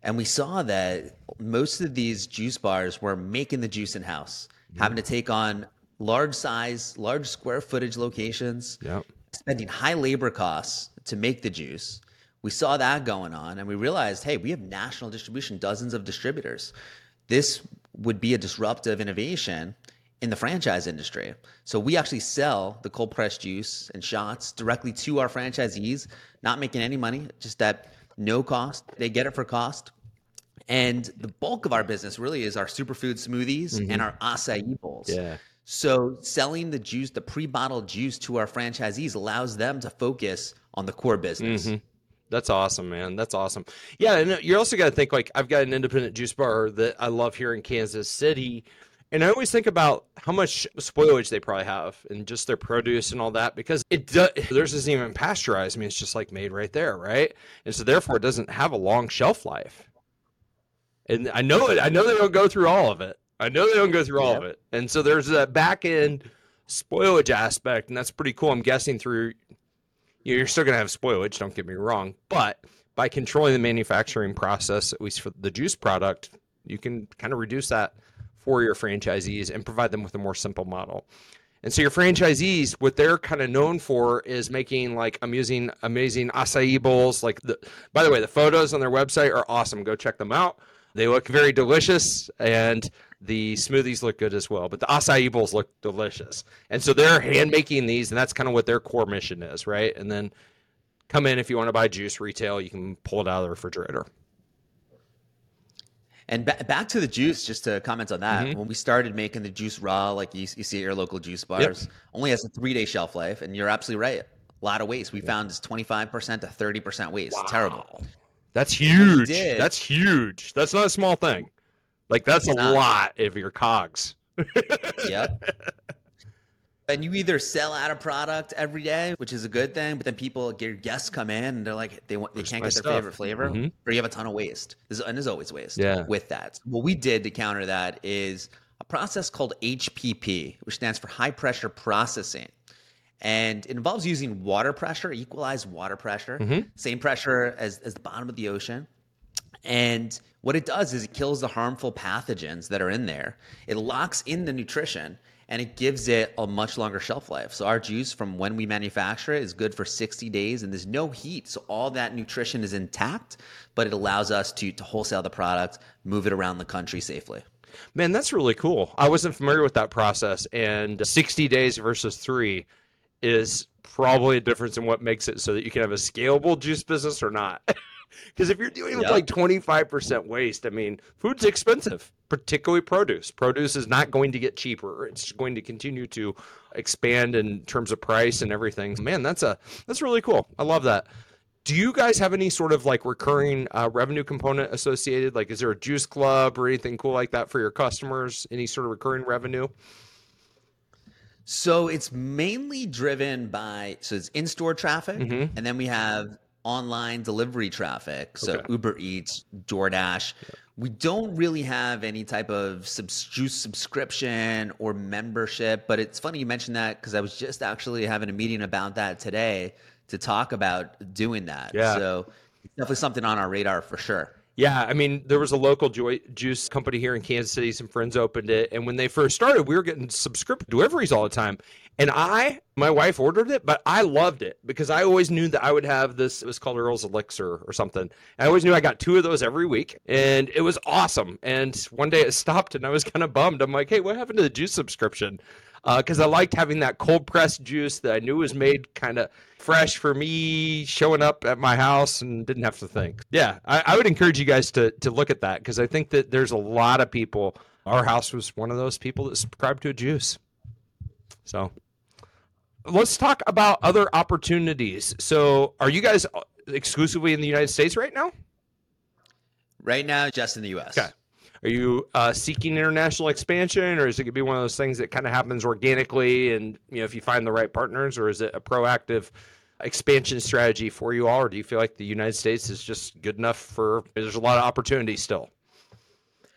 and 0.03 0.17
we 0.17 0.25
saw 0.27 0.63
that 0.65 1.17
most 1.39 1.81
of 1.81 1.95
these 1.95 2.27
juice 2.27 2.59
bars 2.59 3.01
were 3.01 3.17
making 3.17 3.63
the 3.63 3.69
juice 3.69 3.97
in 3.97 4.03
house, 4.03 4.49
having 4.79 4.97
to 4.97 5.03
take 5.03 5.31
on 5.31 5.67
large 5.99 6.35
size, 6.35 6.99
large 6.99 7.27
square 7.27 7.61
footage 7.63 7.97
locations, 7.97 8.79
Yep. 8.83 9.07
Spending 9.33 9.69
high 9.69 9.95
labor 9.95 10.31
costs 10.31 10.91
to 11.05 11.17
make 11.17 11.43
the 11.43 11.51
juice. 11.51 12.01
We 12.43 12.51
saw 12.51 12.77
that 12.77 13.05
going 13.05 13.35
on, 13.35 13.59
and 13.59 13.69
we 13.69 13.75
realized, 13.75 14.25
hey, 14.25 14.37
we 14.37 14.51
have 14.51 14.61
national 14.61 15.11
distribution, 15.11 15.59
dozens 15.59 15.95
of 15.95 16.05
distributors. 16.05 16.73
This 17.29 17.63
would 17.97 18.21
be 18.21 18.35
a 18.35 18.39
disruptive 18.39 19.01
innovation 19.01 19.75
in 20.23 20.31
the 20.31 20.37
franchise 20.37 20.87
industry. 20.87 21.35
So 21.65 21.79
we 21.79 21.97
actually 21.97 22.21
sell 22.21 22.79
the 22.83 22.91
cold 22.91 23.11
pressed 23.11 23.43
juice 23.43 23.91
and 23.95 24.03
shots 24.03 24.53
directly 24.53 24.93
to 24.93 25.21
our 25.21 25.29
franchisees, 25.29 26.09
not 26.43 26.59
making 26.59 26.81
any 26.81 26.97
money, 26.97 27.29
just 27.41 27.61
at 27.63 27.93
no 28.17 28.43
cost. 28.43 28.85
They 28.99 29.09
get 29.09 29.27
it 29.27 29.35
for 29.35 29.45
cost. 29.45 29.91
And 30.69 31.05
the 31.19 31.29
bulk 31.29 31.67
of 31.67 31.73
our 31.73 31.83
business 31.83 32.19
really 32.19 32.45
is 32.45 32.57
our 32.57 32.67
superfood 32.67 33.15
smoothies 33.15 33.75
mm-hmm. 33.75 33.91
and 33.91 34.01
our 34.01 34.17
acai 34.21 34.81
bowls. 34.81 35.11
Yeah. 35.13 35.39
So 35.65 36.19
selling 36.21 36.71
the 36.71 36.79
juice, 36.79 37.11
the 37.11 37.21
pre-bottled 37.21 37.87
juice 37.87 38.19
to 38.21 38.37
our 38.37 38.47
franchisees 38.47 39.15
allows 39.15 39.57
them 39.57 39.81
to 39.81 39.91
focus 39.91 40.55
on 40.75 40.87
the 40.87 40.93
core 40.93 41.17
business. 41.17 41.67
Mm-hmm. 41.67 41.77
That's 42.31 42.51
awesome, 42.51 42.89
man. 42.89 43.15
That's 43.15 43.35
awesome. 43.35 43.67
Yeah, 43.99 44.17
and 44.17 44.33
uh, 44.33 44.39
you're 44.41 44.59
also 44.59 44.77
got 44.77 44.87
to 44.87 44.91
think 44.91 45.13
like 45.13 45.31
I've 45.35 45.49
got 45.49 45.63
an 45.63 45.75
independent 45.75 46.15
juice 46.15 46.33
bar 46.33 46.71
that 46.71 46.97
I 46.99 47.09
love 47.09 47.35
here 47.35 47.53
in 47.53 47.61
Kansas 47.61 48.11
City, 48.11 48.65
and 49.13 49.23
I 49.23 49.29
always 49.29 49.51
think 49.51 49.67
about 49.67 50.07
how 50.17 50.33
much 50.33 50.67
spoilage 50.79 51.29
they 51.29 51.39
probably 51.39 51.67
have 51.67 51.99
and 52.09 52.27
just 52.27 52.47
their 52.47 52.57
produce 52.57 53.13
and 53.13 53.21
all 53.21 53.31
that 53.33 53.55
because 53.55 53.85
it 53.91 54.07
does. 54.07 54.31
Theirs 54.51 54.73
isn't 54.73 54.91
even 54.91 55.13
pasteurized. 55.13 55.77
I 55.77 55.81
mean, 55.81 55.89
it's 55.89 55.99
just 55.99 56.15
like 56.15 56.33
made 56.33 56.53
right 56.53 56.73
there, 56.73 56.97
right? 56.97 57.35
And 57.67 57.75
so 57.75 57.85
therefore, 57.85 58.17
it 58.17 58.23
doesn't 58.23 58.49
have 58.49 58.73
a 58.73 58.79
long 58.79 59.09
shelf 59.09 59.45
life. 59.45 59.91
And 61.07 61.31
I 61.35 61.43
know 61.43 61.69
it. 61.69 61.79
I 61.79 61.91
know 61.91 62.07
they 62.07 62.17
don't 62.17 62.33
go 62.33 62.49
through 62.49 62.69
all 62.69 62.91
of 62.91 63.03
it. 63.03 63.19
I 63.43 63.49
know 63.49 63.67
they 63.67 63.75
don't 63.75 63.91
go 63.91 64.05
through 64.05 64.23
all 64.23 64.37
of 64.37 64.45
it. 64.45 64.61
And 64.73 64.91
so 64.91 65.03
there's 65.03 65.27
that 65.27 65.53
back 65.53 65.85
end 65.85 66.31
spoilage 66.69 67.31
aspect, 67.31 67.89
and 67.89 67.97
that's 67.97 68.11
pretty 68.11 68.33
cool. 68.33 68.51
I'm 68.51 68.63
guessing 68.63 68.99
through 68.99 69.33
you 70.25 70.35
know, 70.35 70.39
you're 70.39 70.47
still 70.47 70.65
going 70.65 70.75
to 70.75 70.79
have 70.79 70.89
spoilage, 70.89 71.39
don't 71.39 71.55
get 71.55 71.67
me 71.67 71.75
wrong, 71.75 72.15
but 72.29 72.65
by 72.95 73.09
controlling 73.09 73.53
the 73.53 73.59
manufacturing 73.59 74.35
process, 74.35 74.93
at 74.93 75.01
least 75.01 75.21
for 75.21 75.33
the 75.41 75.51
juice 75.51 75.75
product, 75.75 76.31
you 76.65 76.79
can 76.79 77.09
kind 77.19 77.33
of 77.33 77.39
reduce 77.39 77.69
that 77.69 77.95
for 78.39 78.63
your 78.63 78.75
franchisees 78.75 79.51
and 79.51 79.65
provide 79.65 79.91
them 79.91 80.03
with 80.03 80.15
a 80.15 80.19
more 80.19 80.35
simple 80.35 80.65
model. 80.65 81.05
And 81.65 81.73
so 81.73 81.81
your 81.81 81.91
franchisees, 81.91 82.73
what 82.81 82.97
they're 82.97 83.19
kind 83.19 83.41
of 83.41 83.49
known 83.49 83.79
for 83.79 84.21
is 84.23 84.51
making 84.51 84.97
like 84.97 85.19
amusing, 85.23 85.71
amazing 85.83 86.31
acai 86.31 86.81
bowls. 86.83 87.23
Like 87.23 87.41
the, 87.43 87.59
by 87.93 88.03
the 88.03 88.11
way, 88.11 88.21
the 88.21 88.29
photos 88.29 88.75
on 88.75 88.81
their 88.81 88.91
website 88.91 89.33
are 89.33 89.45
awesome. 89.49 89.85
Go 89.85 89.95
check 89.95 90.19
them 90.19 90.33
out. 90.33 90.59
They 90.95 91.09
look 91.09 91.29
very 91.29 91.53
delicious, 91.53 92.31
and 92.39 92.89
the 93.21 93.55
smoothies 93.55 94.03
look 94.03 94.19
good 94.19 94.35
as 94.35 94.51
well. 94.51 94.69
But 94.69 94.81
the 94.81 94.87
acai 94.87 95.31
bowls 95.33 95.55
look 95.55 95.69
delicious, 95.81 96.45
and 96.71 96.83
so 96.83 96.93
they're 96.93 97.21
hand 97.21 97.51
making 97.51 97.87
these, 97.87 98.11
and 98.11 98.19
that's 98.19 98.33
kind 98.33 98.49
of 98.49 98.55
what 98.55 98.67
their 98.67 98.81
core 98.81 99.07
mission 99.07 99.43
is, 99.43 99.67
right? 99.67 99.97
And 99.97 100.11
then 100.11 100.33
come 101.09 101.27
in 101.27 101.39
if 101.39 101.49
you 101.49 101.57
want 101.57 101.69
to 101.69 101.73
buy 101.73 101.89
juice 101.89 102.21
retail, 102.21 102.61
you 102.61 102.71
can 102.71 102.97
pull 102.97 103.21
it 103.21 103.29
out 103.29 103.39
of 103.39 103.45
the 103.45 103.51
refrigerator. 103.51 104.07
And 106.29 106.45
ba- 106.45 106.65
back 106.67 106.89
to 106.89 107.01
the 107.01 107.07
juice, 107.07 107.45
just 107.45 107.65
to 107.65 107.81
comment 107.81 108.13
on 108.13 108.21
that. 108.21 108.47
Mm-hmm. 108.47 108.59
When 108.59 108.69
we 108.69 108.75
started 108.75 109.15
making 109.15 109.43
the 109.43 109.51
juice 109.51 109.79
raw, 109.79 110.13
like 110.13 110.35
you, 110.35 110.47
you 110.57 110.65
see 110.65 110.79
at 110.79 110.83
your 110.83 110.95
local 110.95 111.19
juice 111.19 111.45
bars, 111.45 111.89
only 112.15 112.31
has 112.31 112.45
a 112.45 112.49
three 112.49 112.73
day 112.73 112.85
shelf 112.85 113.15
life. 113.15 113.43
And 113.43 113.55
you're 113.55 113.69
absolutely 113.69 114.01
right. 114.01 114.21
A 114.21 114.65
lot 114.65 114.81
of 114.81 114.89
waste. 114.89 115.13
We 115.13 115.21
found 115.21 115.51
is 115.51 115.61
25% 115.61 116.41
to 116.41 116.47
30% 116.47 117.11
waste. 117.11 117.37
Terrible. 117.49 118.03
That's 118.55 118.73
huge. 118.73 119.29
That's 119.29 119.79
huge. 119.79 120.53
That's 120.53 120.75
not 120.75 120.87
a 120.87 120.91
small 120.91 121.17
thing. 121.17 121.49
Like 122.09 122.25
that's 122.25 122.49
a 122.49 122.55
not. 122.55 122.75
lot 122.75 123.19
of 123.21 123.37
your 123.37 123.51
cogs. 123.51 124.15
Yep. 125.09 125.45
And 126.89 127.05
you 127.05 127.15
either 127.15 127.39
sell 127.39 127.73
out 127.73 127.91
a 127.91 127.97
product 127.97 128.53
every 128.57 128.83
day, 128.83 129.15
which 129.17 129.33
is 129.33 129.45
a 129.45 129.49
good 129.49 129.73
thing, 129.73 129.97
but 129.97 130.05
then 130.05 130.15
people, 130.15 130.53
your 130.61 130.75
guests 130.75 131.09
come 131.09 131.31
in 131.31 131.45
and 131.45 131.67
they're 131.67 131.75
like, 131.77 132.07
they 132.09 132.17
want, 132.17 132.35
they 132.35 132.43
can't 132.43 132.63
get 132.63 132.75
their 132.75 132.83
stuff. 132.83 132.95
favorite 132.95 133.15
flavor, 133.15 133.49
Mhm. 133.49 133.73
or 133.87 133.93
you 133.93 133.97
have 133.97 134.05
a 134.05 134.09
ton 134.09 134.27
of 134.27 134.33
waste. 134.33 134.77
There's, 134.89 135.01
and 135.01 135.17
there's 135.17 135.29
always 135.29 135.53
waste 135.53 135.79
Yeah. 135.79 136.03
with 136.03 136.29
that. 136.29 136.59
What 136.65 136.83
we 136.83 136.95
did 136.95 137.23
to 137.25 137.31
counter 137.31 137.65
that 137.67 138.01
is 138.03 138.49
a 138.81 138.85
process 138.85 139.31
called 139.31 139.55
HPP, 139.63 140.59
which 140.65 140.75
stands 140.75 140.99
for 140.99 141.07
high 141.07 141.31
pressure 141.31 141.69
processing. 141.69 142.49
And 143.23 143.65
it 143.67 143.71
involves 143.71 144.05
using 144.05 144.43
water 144.43 144.73
pressure, 144.73 145.13
equalized 145.13 145.71
water 145.71 145.97
pressure, 145.97 146.39
mm-hmm. 146.39 146.69
same 146.75 146.99
pressure 146.99 147.55
as, 147.57 147.79
as 147.79 147.95
the 147.95 148.01
bottom 148.01 148.29
of 148.29 148.35
the 148.35 148.49
ocean. 148.49 148.89
And 149.65 150.19
what 150.41 150.57
it 150.57 150.67
does 150.67 150.93
is 150.93 151.05
it 151.05 151.15
kills 151.15 151.41
the 151.41 151.47
harmful 151.47 151.93
pathogens 151.93 152.69
that 152.69 152.83
are 152.83 152.91
in 152.91 153.07
there. 153.07 153.39
It 153.69 153.77
locks 153.77 154.23
in 154.27 154.45
the 154.45 154.53
nutrition 154.53 155.19
and 155.49 155.63
it 155.63 155.77
gives 155.77 156.09
it 156.09 156.35
a 156.37 156.49
much 156.49 156.77
longer 156.77 156.99
shelf 156.99 157.31
life. 157.31 157.53
So 157.53 157.65
our 157.65 157.79
juice 157.79 158.13
from 158.13 158.39
when 158.39 158.57
we 158.57 158.67
manufacture 158.67 159.35
it 159.35 159.45
is 159.45 159.53
good 159.53 159.73
for 159.73 159.85
60 159.85 160.29
days 160.31 160.65
and 160.65 160.73
there's 160.73 160.87
no 160.87 161.09
heat. 161.09 161.47
So 161.47 161.63
all 161.69 161.93
that 161.93 162.17
nutrition 162.17 162.65
is 162.65 162.73
intact, 162.73 163.37
but 163.77 163.87
it 163.87 163.93
allows 163.93 164.33
us 164.33 164.51
to, 164.55 164.73
to 164.73 164.83
wholesale 164.83 165.23
the 165.23 165.31
product, 165.31 165.79
move 166.05 166.27
it 166.27 166.33
around 166.33 166.59
the 166.59 166.65
country 166.65 167.01
safely. 167.01 167.45
Man, 167.95 168.11
that's 168.11 168.33
really 168.33 168.55
cool. 168.55 168.93
I 168.99 169.09
wasn't 169.09 169.37
familiar 169.37 169.63
with 169.63 169.75
that 169.75 169.91
process, 169.91 170.47
and 170.53 171.07
60 171.07 171.49
days 171.49 171.79
versus 171.79 172.17
three 172.17 172.67
is 173.23 173.67
probably 173.83 174.37
a 174.39 174.41
difference 174.41 174.77
in 174.79 174.85
what 174.85 175.03
makes 175.03 175.29
it 175.29 175.41
so 175.41 175.55
that 175.55 175.65
you 175.65 175.71
can 175.71 175.83
have 175.83 175.93
a 175.93 175.97
scalable 175.97 176.59
juice 176.59 176.83
business 176.83 177.23
or 177.23 177.31
not. 177.31 177.63
Because 178.27 178.51
if 178.51 178.59
you're 178.59 178.69
dealing 178.69 178.99
with 178.99 179.05
Yep. 179.05 179.11
like 179.11 179.27
25% 179.27 180.27
waste, 180.27 180.67
I 180.67 180.69
mean, 180.69 181.01
food's 181.19 181.45
expensive, 181.45 182.13
particularly 182.29 182.83
produce. 182.83 183.31
Produce 183.31 183.75
is 183.75 183.87
not 183.87 184.11
going 184.11 184.33
to 184.33 184.39
get 184.39 184.55
cheaper. 184.55 185.07
It's 185.07 185.33
going 185.33 185.55
to 185.55 185.63
continue 185.63 186.07
to 186.09 186.35
expand 186.75 187.35
in 187.35 187.63
terms 187.65 187.91
of 187.91 188.03
price 188.03 188.43
and 188.43 188.53
everything. 188.53 188.97
Man, 189.01 189.23
that's 189.23 189.43
a 189.43 189.59
that's 189.87 190.03
really 190.03 190.21
cool. 190.21 190.47
I 190.59 190.63
love 190.63 190.83
that. 190.83 191.07
Do 191.65 191.75
you 191.75 191.91
guys 191.93 192.19
have 192.19 192.35
any 192.35 192.51
sort 192.51 192.73
of 192.73 192.85
like 192.85 193.07
recurring 193.07 193.67
uh, 193.71 193.89
revenue 193.93 194.25
component 194.25 194.75
associated? 194.75 195.35
Like, 195.35 195.51
is 195.51 195.61
there 195.61 195.71
a 195.71 195.79
juice 195.81 196.05
club 196.05 196.59
or 196.59 196.69
anything 196.69 196.99
cool 196.99 197.13
like 197.13 197.31
that 197.31 197.49
for 197.49 197.61
your 197.61 197.71
customers? 197.71 198.47
Any 198.51 198.67
sort 198.67 198.85
of 198.85 198.91
recurring 198.91 199.25
revenue? 199.25 199.69
So 201.45 201.89
it's 201.89 202.13
mainly 202.13 202.87
driven 202.87 203.49
by 203.49 203.99
so 204.01 204.15
it's 204.15 204.29
in-store 204.29 204.75
traffic, 204.75 205.19
Mhm. 205.19 205.51
and 205.57 205.67
then 205.67 205.77
we 205.77 205.87
have 205.87 206.39
online 206.65 207.23
delivery 207.23 207.69
traffic. 207.71 208.39
So 208.39 208.55
Okay. 208.55 208.67
Uber 208.69 208.97
Eats, 208.99 209.45
DoorDash. 209.67 210.33
We 210.77 210.89
don't 210.89 211.35
really 211.35 211.63
have 211.63 212.05
any 212.05 212.25
type 212.25 212.49
of 212.51 212.87
subs- 212.87 213.25
juice 213.25 213.55
subscription 213.55 214.73
or 214.79 214.95
membership, 214.95 215.87
but 215.89 215.99
it's 215.99 216.19
funny 216.21 216.39
you 216.39 216.47
mentioned 216.47 216.77
that 216.77 217.01
because 217.01 217.15
I 217.15 217.21
was 217.21 217.37
just 217.37 217.63
actually 217.63 218.07
having 218.07 218.29
a 218.31 218.33
meeting 218.33 218.63
about 218.63 218.95
that 218.95 219.19
today 219.19 219.75
to 220.09 220.19
talk 220.19 220.53
about 220.53 221.13
doing 221.13 221.47
that. 221.47 221.73
Yeah. 221.75 221.97
So 221.97 222.27
it's 222.65 222.75
definitely 222.77 222.97
something 222.97 223.25
on 223.25 223.39
our 223.39 223.49
radar 223.49 223.83
for 223.83 223.97
sure. 223.97 224.33
Yeah, 224.57 224.83
I 224.83 224.93
mean, 224.93 225.23
there 225.27 225.39
was 225.39 225.53
a 225.53 225.57
local 225.57 225.89
juice 225.89 226.69
company 226.69 226.99
here 226.99 227.15
in 227.15 227.23
Kansas 227.23 227.53
City. 227.53 227.73
Some 227.73 227.89
friends 227.89 228.19
opened 228.19 228.51
it, 228.51 228.69
and 228.71 228.87
when 228.87 228.97
they 228.97 229.09
first 229.09 229.35
started, 229.35 229.63
we 229.63 229.75
were 229.75 229.83
getting 229.83 230.11
subscription 230.11 230.67
deliveries 230.69 231.11
all 231.11 231.23
the 231.23 231.31
time. 231.31 231.57
And 231.99 232.11
I, 232.11 232.61
my 232.77 232.91
wife 232.91 233.19
ordered 233.19 233.51
it, 233.51 233.65
but 233.65 233.81
I 233.87 234.03
loved 234.03 234.43
it 234.43 234.59
because 234.67 234.91
I 234.91 235.05
always 235.05 235.31
knew 235.31 235.49
that 235.49 235.65
I 235.65 235.73
would 235.73 235.85
have 235.85 236.17
this. 236.17 236.43
It 236.43 236.47
was 236.47 236.59
called 236.59 236.79
Earl's 236.79 237.05
Elixir 237.05 237.57
or 237.67 237.73
something. 237.73 238.11
I 238.39 238.47
always 238.47 238.65
knew 238.65 238.75
I 238.75 238.81
got 238.81 238.99
two 238.99 239.17
of 239.17 239.23
those 239.23 239.43
every 239.43 239.67
week, 239.67 239.99
and 240.07 240.51
it 240.55 240.63
was 240.63 240.79
awesome. 240.85 241.39
And 241.43 241.75
one 241.91 242.11
day 242.11 242.21
it 242.21 242.33
stopped, 242.33 242.75
and 242.75 242.85
I 242.87 242.91
was 242.91 243.05
kind 243.05 243.23
of 243.23 243.33
bummed. 243.33 243.63
I'm 243.63 243.73
like, 243.73 243.89
hey, 243.89 244.01
what 244.01 244.17
happened 244.17 244.37
to 244.39 244.43
the 244.43 244.51
juice 244.51 244.73
subscription? 244.73 245.41
Because 245.85 246.21
uh, 246.21 246.25
I 246.25 246.27
liked 246.27 246.55
having 246.55 246.81
that 246.81 246.99
cold 246.99 247.27
pressed 247.27 247.63
juice 247.63 248.01
that 248.01 248.15
I 248.15 248.19
knew 248.21 248.37
was 248.37 248.55
made 248.55 248.95
kind 248.95 249.19
of 249.19 249.31
fresh 249.59 249.97
for 249.97 250.15
me 250.15 250.85
showing 250.85 251.23
up 251.23 251.45
at 251.45 251.59
my 251.59 251.77
house 251.77 252.23
and 252.23 252.47
didn't 252.47 252.65
have 252.65 252.79
to 252.81 252.89
think. 252.89 253.25
Yeah, 253.31 253.59
I, 253.65 253.83
I 253.87 253.97
would 253.97 254.07
encourage 254.07 254.39
you 254.39 254.45
guys 254.45 254.71
to 254.73 254.91
to 255.01 255.11
look 255.11 255.31
at 255.31 255.41
that 255.41 255.61
because 255.61 255.79
I 255.79 255.87
think 255.87 256.11
that 256.11 256.31
there's 256.31 256.51
a 256.51 256.57
lot 256.57 257.01
of 257.01 257.11
people. 257.11 257.57
Our 257.85 258.05
house 258.05 258.33
was 258.33 258.57
one 258.57 258.71
of 258.71 258.77
those 258.77 258.97
people 258.97 259.29
that 259.29 259.37
subscribed 259.37 259.83
to 259.83 259.89
a 259.89 259.93
juice. 259.93 260.39
So 261.45 261.73
let's 262.87 263.17
talk 263.17 263.43
about 263.47 263.79
other 263.83 264.09
opportunities. 264.13 265.15
So 265.19 265.75
are 265.81 265.91
you 265.91 266.01
guys 266.01 266.27
exclusively 266.69 267.33
in 267.33 267.41
the 267.41 267.47
United 267.47 267.69
States 267.69 267.97
right 267.97 268.15
now? 268.15 268.33
Right 269.83 270.07
now, 270.07 270.31
just 270.31 270.57
in 270.57 270.63
the 270.63 270.71
U.S. 270.71 270.97
Okay. 270.97 271.11
Are 271.65 271.69
you 271.69 272.09
uh, 272.15 272.33
seeking 272.33 272.77
international 272.77 273.29
expansion, 273.29 273.99
or 273.99 274.09
is 274.09 274.19
it 274.19 274.25
going 274.25 274.31
to 274.31 274.33
be 274.33 274.43
one 274.43 274.57
of 274.57 274.63
those 274.63 274.77
things 274.77 274.99
that 274.99 275.13
kind 275.13 275.27
of 275.27 275.33
happens 275.33 275.65
organically, 275.65 276.55
and 276.55 276.77
you 276.91 276.99
know 276.99 277.05
if 277.05 277.15
you 277.15 277.21
find 277.21 277.47
the 277.47 277.53
right 277.53 277.73
partners, 277.73 278.19
or 278.19 278.29
is 278.29 278.41
it 278.41 278.51
a 278.53 278.61
proactive 278.61 279.31
expansion 279.81 280.41
strategy 280.41 280.91
for 280.91 281.15
you 281.15 281.29
all, 281.29 281.43
or 281.43 281.49
do 281.49 281.57
you 281.57 281.63
feel 281.63 281.79
like 281.79 281.97
the 281.97 282.05
United 282.05 282.35
States 282.35 282.69
is 282.69 282.83
just 282.83 283.21
good 283.23 283.39
enough 283.39 283.57
for? 283.57 284.03
There's 284.15 284.35
a 284.35 284.41
lot 284.41 284.59
of 284.59 284.65
opportunity 284.65 285.17
still. 285.17 285.51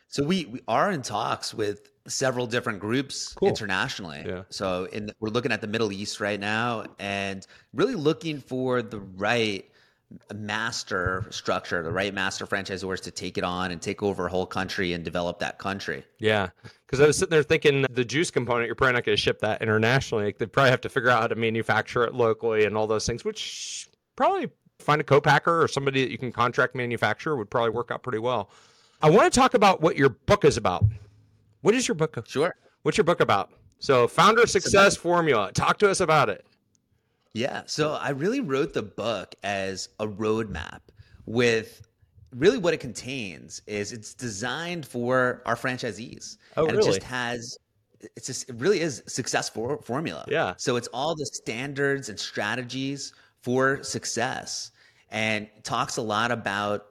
So 0.07 0.24
we, 0.24 0.45
we 0.45 0.62
are 0.67 0.91
in 0.91 1.01
talks 1.01 1.53
with 1.53 1.91
several 2.07 2.47
different 2.47 2.79
groups 2.79 3.33
cool. 3.33 3.50
internationally. 3.50 4.24
Yeah. 4.25 4.43
So 4.50 4.85
in 4.85 5.12
we're 5.19 5.29
looking 5.29 5.51
at 5.51 5.62
the 5.62 5.67
Middle 5.67 5.91
East 5.91 6.19
right 6.19 6.39
now, 6.39 6.85
and 6.97 7.45
really 7.74 7.95
looking 7.95 8.39
for 8.39 8.81
the 8.81 9.01
right 9.01 9.69
master 10.34 11.25
structure, 11.29 11.84
the 11.84 11.91
right 11.91 12.13
master 12.13 12.45
franchisors 12.45 13.01
to 13.01 13.12
take 13.12 13.38
it 13.38 13.43
on 13.43 13.72
and 13.72 13.81
take 13.81 14.03
over 14.03 14.27
a 14.27 14.29
whole 14.29 14.45
country 14.45 14.93
and 14.93 15.03
develop 15.03 15.39
that 15.39 15.57
country. 15.57 16.03
Yeah. 16.19 16.50
Because 16.86 17.01
I 17.01 17.07
was 17.07 17.17
sitting 17.17 17.31
there 17.31 17.43
thinking 17.43 17.86
the 17.89 18.05
juice 18.05 18.31
component, 18.31 18.67
you're 18.67 18.75
probably 18.75 18.93
not 18.93 19.05
going 19.05 19.15
to 19.15 19.22
ship 19.22 19.39
that 19.39 19.62
internationally. 19.62 20.25
Like 20.25 20.38
they 20.38 20.45
probably 20.45 20.72
have 20.72 20.81
to 20.81 20.89
figure 20.89 21.10
out 21.10 21.22
how 21.22 21.27
to 21.27 21.36
manufacture 21.36 22.03
it 22.03 22.13
locally 22.13 22.65
and 22.65 22.77
all 22.77 22.88
those 22.88 23.05
things, 23.05 23.25
which 23.25 23.89
probably 24.15 24.50
find 24.79 25.01
a 25.01 25.03
co-packer 25.03 25.63
or 25.63 25.67
somebody 25.67 26.03
that 26.03 26.12
you 26.12 26.17
can 26.17 26.31
contract 26.31 26.75
manufacture 26.75 27.36
would 27.36 27.50
probably 27.50 27.72
work 27.72 27.91
out 27.91 28.03
pretty 28.03 28.19
well. 28.19 28.50
I 29.01 29.10
want 29.10 29.31
to 29.31 29.39
talk 29.39 29.53
about 29.53 29.81
what 29.81 29.98
your 29.98 30.10
book 30.10 30.45
is 30.45 30.57
about. 30.57 30.86
What 31.62 31.75
is 31.75 31.88
your 31.88 31.95
book? 31.95 32.24
Sure. 32.27 32.55
What's 32.84 32.98
your 32.98 33.03
book 33.03 33.19
about? 33.19 33.51
So, 33.79 34.07
Founder 34.07 34.48
Success 34.48 34.95
Formula. 34.95 35.51
Talk 35.51 35.77
to 35.79 35.89
us 35.89 36.00
about 36.00 36.29
it. 36.29 36.45
Yeah. 37.36 37.63
So 37.65 37.94
I 37.94 38.10
really 38.10 38.39
wrote 38.39 38.74
the 38.74 38.82
book 38.82 39.36
as 39.44 39.89
a 40.00 40.08
roadmap 40.08 40.80
with 41.25 41.86
really 42.34 42.58
what 42.58 42.74
it 42.74 42.80
contains 42.80 43.62
is 43.68 43.92
it's 43.92 44.13
designed 44.13 44.86
for 44.86 45.42
our 45.46 45.56
franchisees. 45.56 46.38
Oh, 46.56 46.65
and 46.65 46.77
really? 46.77 46.89
it 46.89 46.94
just 46.94 47.04
has 47.04 47.58
it's 48.00 48.27
just 48.27 48.50
it 48.50 48.56
really 48.56 48.80
is 48.80 49.04
success 49.08 49.50
for, 49.50 49.82
formula. 49.82 50.25
Yeah. 50.30 50.54
So 50.58 50.77
it's 50.77 50.88
all 50.88 51.13
the 51.15 51.25
standards 51.25 52.08
and 52.08 52.18
strategies 52.18 53.13
for 53.42 53.84
success 53.84 54.72
and 55.10 55.50
talks 55.63 55.98
a 55.98 56.01
lot 56.01 56.32
about 56.32 56.86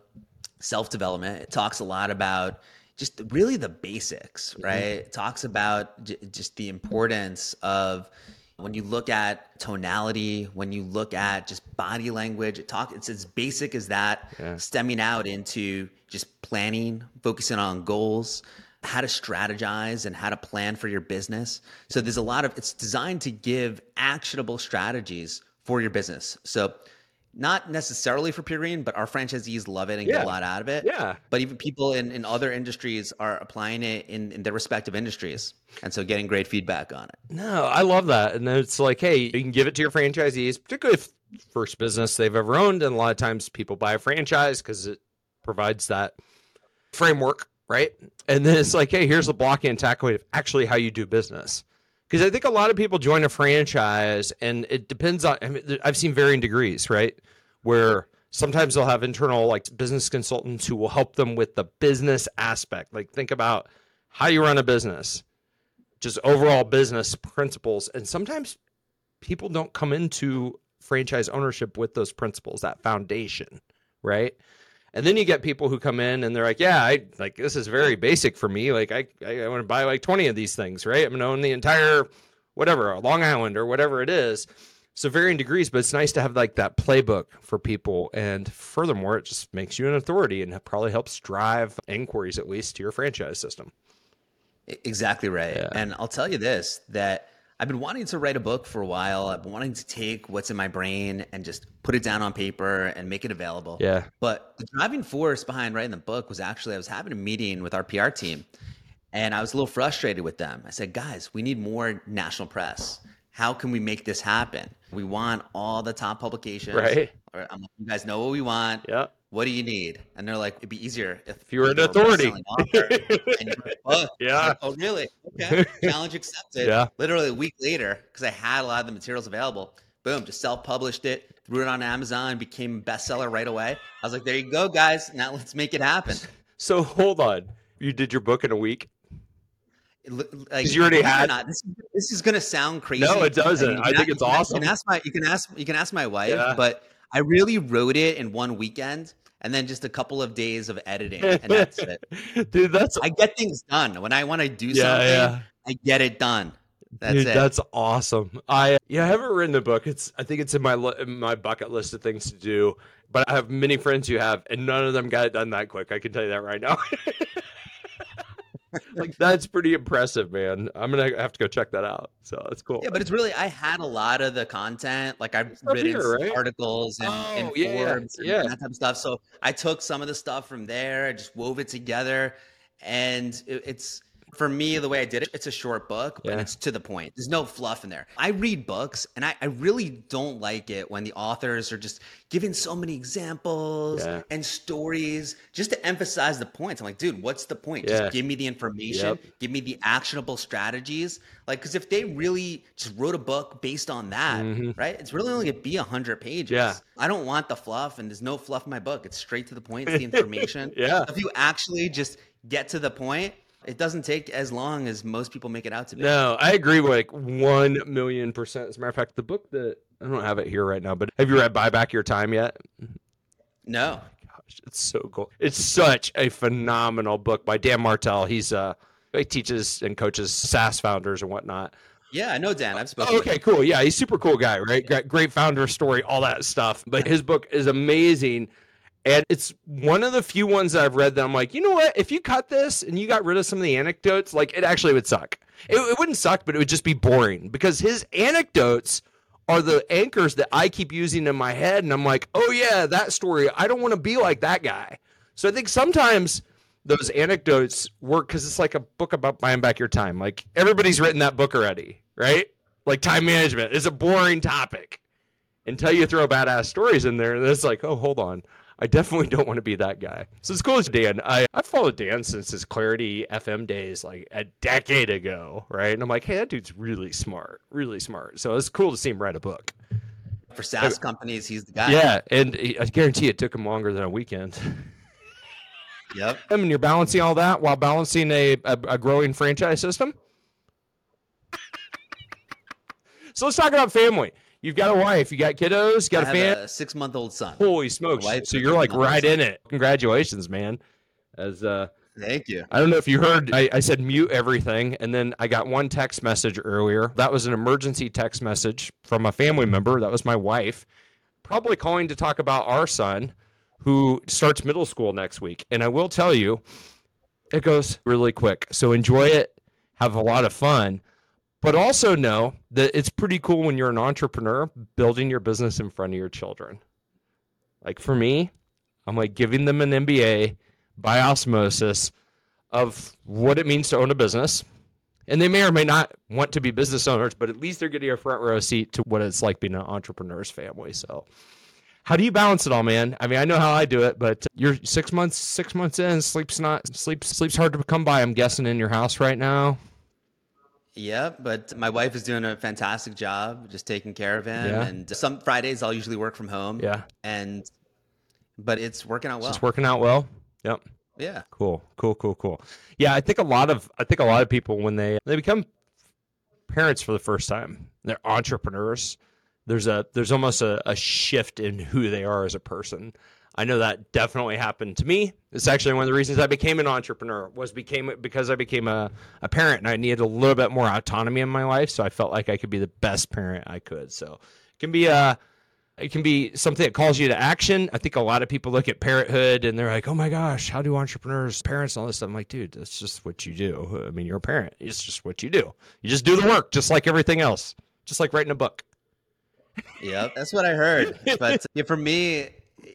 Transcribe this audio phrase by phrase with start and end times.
[0.60, 1.42] self-development.
[1.42, 2.60] It talks a lot about
[2.96, 4.62] just really the basics, mm-hmm.
[4.62, 4.82] right?
[4.82, 5.06] Mm-hmm.
[5.06, 8.10] It talks about j- just the importance of
[8.56, 13.08] when you look at tonality, when you look at just body language, it talk it's
[13.08, 14.56] as basic as that, yeah.
[14.56, 18.42] stemming out into just planning, focusing on goals,
[18.84, 21.62] how to strategize and how to plan for your business.
[21.88, 26.38] So there's a lot of it's designed to give actionable strategies for your business.
[26.44, 26.74] So
[27.36, 30.14] not necessarily for Pure Green, but our franchisees love it and yeah.
[30.14, 30.84] get a lot out of it.
[30.84, 31.16] Yeah.
[31.30, 35.54] But even people in, in other industries are applying it in, in their respective industries.
[35.82, 37.16] And so getting great feedback on it.
[37.30, 38.34] No, I love that.
[38.34, 41.08] And it's like, hey, you can give it to your franchisees, particularly if
[41.50, 42.82] first business they've ever owned.
[42.82, 45.00] And a lot of times people buy a franchise because it
[45.42, 46.14] provides that
[46.92, 47.92] framework, right?
[48.28, 51.06] And then it's like, hey, here's the blocking and tackling of actually how you do
[51.06, 51.64] business.
[52.08, 55.38] Because I think a lot of people join a franchise, and it depends on.
[55.42, 57.18] I mean, I've seen varying degrees, right?
[57.62, 62.28] Where sometimes they'll have internal like business consultants who will help them with the business
[62.36, 62.92] aspect.
[62.92, 63.68] Like think about
[64.08, 65.22] how you run a business,
[66.00, 68.58] just overall business principles, and sometimes
[69.20, 73.60] people don't come into franchise ownership with those principles, that foundation,
[74.02, 74.34] right?
[74.94, 77.56] And then you get people who come in and they're like, yeah, I like this
[77.56, 78.72] is very basic for me.
[78.72, 81.04] Like I, I, I want to buy like 20 of these things, right?
[81.04, 82.08] I'm going to own the entire
[82.54, 84.46] whatever, Long Island or whatever it is.
[84.96, 88.10] So varying degrees, but it's nice to have like that playbook for people.
[88.14, 92.76] And furthermore, it just makes you an authority and probably helps drive inquiries at least
[92.76, 93.72] to your franchise system.
[94.68, 95.56] Exactly right.
[95.56, 95.68] Yeah.
[95.72, 97.28] And I'll tell you this that
[97.60, 99.28] I've been wanting to write a book for a while.
[99.28, 102.32] I've been wanting to take what's in my brain and just put it down on
[102.32, 103.78] paper and make it available.
[103.80, 104.04] Yeah.
[104.20, 107.62] But the driving force behind writing the book was actually I was having a meeting
[107.62, 108.44] with our PR team
[109.12, 110.64] and I was a little frustrated with them.
[110.66, 113.00] I said, guys, we need more national press.
[113.30, 114.68] How can we make this happen?
[114.92, 116.76] We want all the top publications.
[116.76, 117.10] Right.
[117.34, 118.84] I'm like, you guys know what we want.
[118.88, 119.98] Yeah what do you need?
[120.14, 122.32] And they're like, it'd be easier if, if you were an authority.
[124.20, 124.46] yeah.
[124.46, 125.08] Like, oh, really?
[125.34, 125.64] Okay.
[125.82, 126.68] Challenge accepted.
[126.68, 126.86] Yeah.
[126.98, 129.74] Literally a week later, because I had a lot of the materials available.
[130.04, 133.76] Boom, just self-published it, threw it on Amazon, became bestseller right away.
[134.02, 135.10] I was like, there you go, guys.
[135.12, 136.16] Now let's make it happen.
[136.56, 137.48] So hold on.
[137.80, 138.88] You did your book in a week?
[140.52, 141.62] like you already had not, this,
[141.92, 143.04] this, is gonna sound crazy.
[143.04, 143.68] No, it doesn't.
[143.68, 144.56] I, mean, I think it's awesome.
[144.56, 146.52] You can ask my you can ask you can ask my wife, yeah.
[146.54, 149.14] but I really wrote it in one weekend
[149.44, 152.02] and then just a couple of days of editing, and that's it.
[152.50, 155.06] Dude, that's I get things done when I want to do yeah, something.
[155.06, 155.38] Yeah.
[155.66, 156.52] I get it done.
[156.98, 157.34] That's Dude, it.
[157.34, 158.40] That's awesome.
[158.48, 159.86] I yeah, I haven't written the book.
[159.86, 162.74] It's I think it's in my in my bucket list of things to do.
[163.12, 165.68] But I have many friends who have, and none of them got it done that
[165.68, 165.92] quick.
[165.92, 166.78] I can tell you that right now.
[168.94, 170.68] like that's pretty impressive, man.
[170.74, 172.10] I'm gonna have to go check that out.
[172.22, 172.80] So that's cool.
[172.82, 175.18] Yeah, but it's really I had a lot of the content.
[175.20, 176.32] Like I've written here, right?
[176.36, 178.40] articles and, Oh, and yeah, Forbes and, yeah.
[178.40, 178.96] and that type of stuff.
[178.96, 182.34] So I took some of the stuff from there, I just wove it together,
[182.82, 184.02] and it, it's
[184.36, 185.28] for me the way I did it.
[185.34, 186.38] It's a short book, Yeah.
[186.38, 187.12] it's to the point.
[187.16, 188.06] There's no fluff in there.
[188.18, 192.00] I read books, and I, I really don't like it when the authors are just
[192.30, 194.22] giving so many examples Yeah.
[194.30, 196.80] and stories just to emphasize the points.
[196.80, 197.88] I'm like, dude, what's the point?
[197.88, 198.00] Yeah.
[198.00, 199.20] Just give me the information Yep.
[199.40, 203.90] give me the actionable strategies like because if they really just wrote a book based
[203.90, 204.76] on that Mhm.
[204.76, 206.74] right it's really only gonna be 100 pages Yeah.
[206.98, 209.54] i don't want the fluff and there's no fluff in my book it's straight to
[209.54, 211.04] the point it's the information Yeah.
[211.08, 213.34] if you actually just get to the point
[213.66, 216.52] it doesn't take as long as most people make it out to be No, I
[216.52, 218.68] agree with like one million percent.
[218.68, 220.94] As a matter of fact, the book that I don't have it here right now,
[220.94, 222.56] but have you read Buy Back Your Time yet?
[223.66, 225.30] no Gosh, it's so cool.
[225.38, 228.26] It's such a phenomenal book by Dan Martell.
[228.26, 228.74] He's uh
[229.12, 231.74] he teaches and coaches SaaS founders and whatnot.
[232.12, 233.62] yeah i know dan i've spoken Oh, okay, cool.
[233.64, 234.84] Yeah, he's super cool guy, right?
[234.86, 236.84] Great, great founder story, all that stuff.
[236.86, 238.48] But his book is amazing.
[239.04, 241.72] And it's one of the few ones that I've read that I'm like, you know
[241.72, 241.96] what?
[241.96, 244.64] If you cut this and you got rid of some of the anecdotes, like it
[244.64, 245.38] actually would suck.
[245.68, 249.02] It, it wouldn't suck, but it would just be boring because his anecdotes
[249.48, 251.84] are the anchors that I keep using in my head.
[251.84, 253.50] And I'm like, oh, yeah, that story.
[253.54, 254.98] I don't want to be like that guy.
[255.34, 256.42] So I think sometimes
[256.86, 260.18] those anecdotes work because it's like a book about buying back your time.
[260.18, 262.46] Like everybody's written that book already, right?
[262.86, 265.00] Like time management is a boring topic
[265.66, 267.34] until you throw badass stories in there.
[267.34, 268.42] And it's like, oh, hold on.
[268.78, 270.26] I definitely don't want to be that guy.
[270.42, 271.20] So it's cool as Dan.
[271.24, 275.92] I, I've followed Dan since his Clarity FM days, like a decade ago, right?
[275.94, 278.40] And I'm like, hey, that dude's really smart, really smart.
[278.40, 279.72] So it's cool to see him write a book.
[280.52, 284.02] for saas companies he's the guy Yeah, and I guarantee it took him longer than
[284.02, 284.58] a weekend.
[286.16, 290.14] yep I mean, you're balancing all that while balancing a, a, a growing franchise system.
[293.34, 294.32] so let's talk about family.
[294.64, 296.56] You've got a wife, you got kiddos, you got a have fan.
[296.56, 298.24] a six month old son Holy smokes!
[298.48, 299.32] So you're like right son.
[299.32, 299.60] in it.
[299.68, 300.78] Congratulations, man.
[301.36, 304.94] As uh, thank you I don't know if you heard, I, I said mute everything,
[305.00, 307.12] and then I got one text message earlier.
[307.16, 310.00] That was an emergency text message from a family member.
[310.00, 310.86] That was my wife,
[311.42, 313.34] probably calling to talk about our son
[313.80, 315.66] who starts middle school next week.
[315.70, 316.62] And I will tell you,
[317.52, 318.66] it goes really quick.
[318.72, 319.52] So enjoy it,
[319.96, 321.02] have a lot of fun,
[321.64, 325.88] but also know that it's pretty cool when you're an entrepreneur building your business in
[325.88, 326.78] front of your children.
[327.82, 328.50] Like for me,
[329.06, 330.58] I'm like giving them an MBA
[330.98, 332.12] by osmosis
[332.70, 334.62] of what it means to own a business.
[335.26, 337.88] And they may or may not want to be business owners, but at least they're
[337.88, 340.92] getting a front row seat to what it's like being an entrepreneur's family.
[340.92, 341.24] So,
[342.02, 343.16] how do you balance it all, man?
[343.20, 346.20] I mean, I know how I do it, but you're six months six months in.
[346.20, 347.24] Sleep's not sleep.
[347.24, 348.20] Sleep's hard to come by.
[348.20, 349.78] I'm guessing in your house right now.
[350.96, 354.66] Yeah, but my wife is doing a fantastic job just taking care of him.
[354.70, 354.84] Yeah.
[354.86, 356.80] And some Fridays I'll usually work from home.
[356.80, 357.68] Yeah, And
[358.58, 359.50] but it's working out well.
[359.50, 360.28] it's working out well.
[360.64, 360.80] Yep.
[361.18, 361.42] yeah.
[361.50, 362.60] Cool, cool, cool, cool.
[362.98, 365.34] Yeah, I think a lot of I think a lot of people when they they
[365.36, 365.64] become
[366.68, 369.16] parents for the first time, they're entrepreneurs.
[369.66, 373.14] There's a there's almost a, a shift in who they are as a person.
[373.54, 375.32] I know that definitely happened to me.
[375.52, 378.88] It's actually one of the reasons I became an entrepreneur was became because I became
[378.88, 379.10] a,
[379.42, 381.90] a parent and I needed a little bit more autonomy in my life.
[381.90, 384.10] So I felt like I could be the best parent I could.
[384.10, 385.38] So it can be a
[385.96, 387.88] it can be something that calls you to action.
[387.92, 390.68] I think a lot of people look at parenthood and they're like, "Oh my gosh,
[390.68, 393.54] how do entrepreneurs, parents, and all this stuff?" I'm like, dude, that's just what you
[393.54, 394.04] do.
[394.04, 394.74] I mean, you're a parent.
[394.80, 395.72] It's just what you do.
[396.02, 398.82] You just do the work, just like everything else, just like writing a book.
[400.02, 401.18] Yeah, That's what I heard.
[401.38, 402.48] But yeah, for me,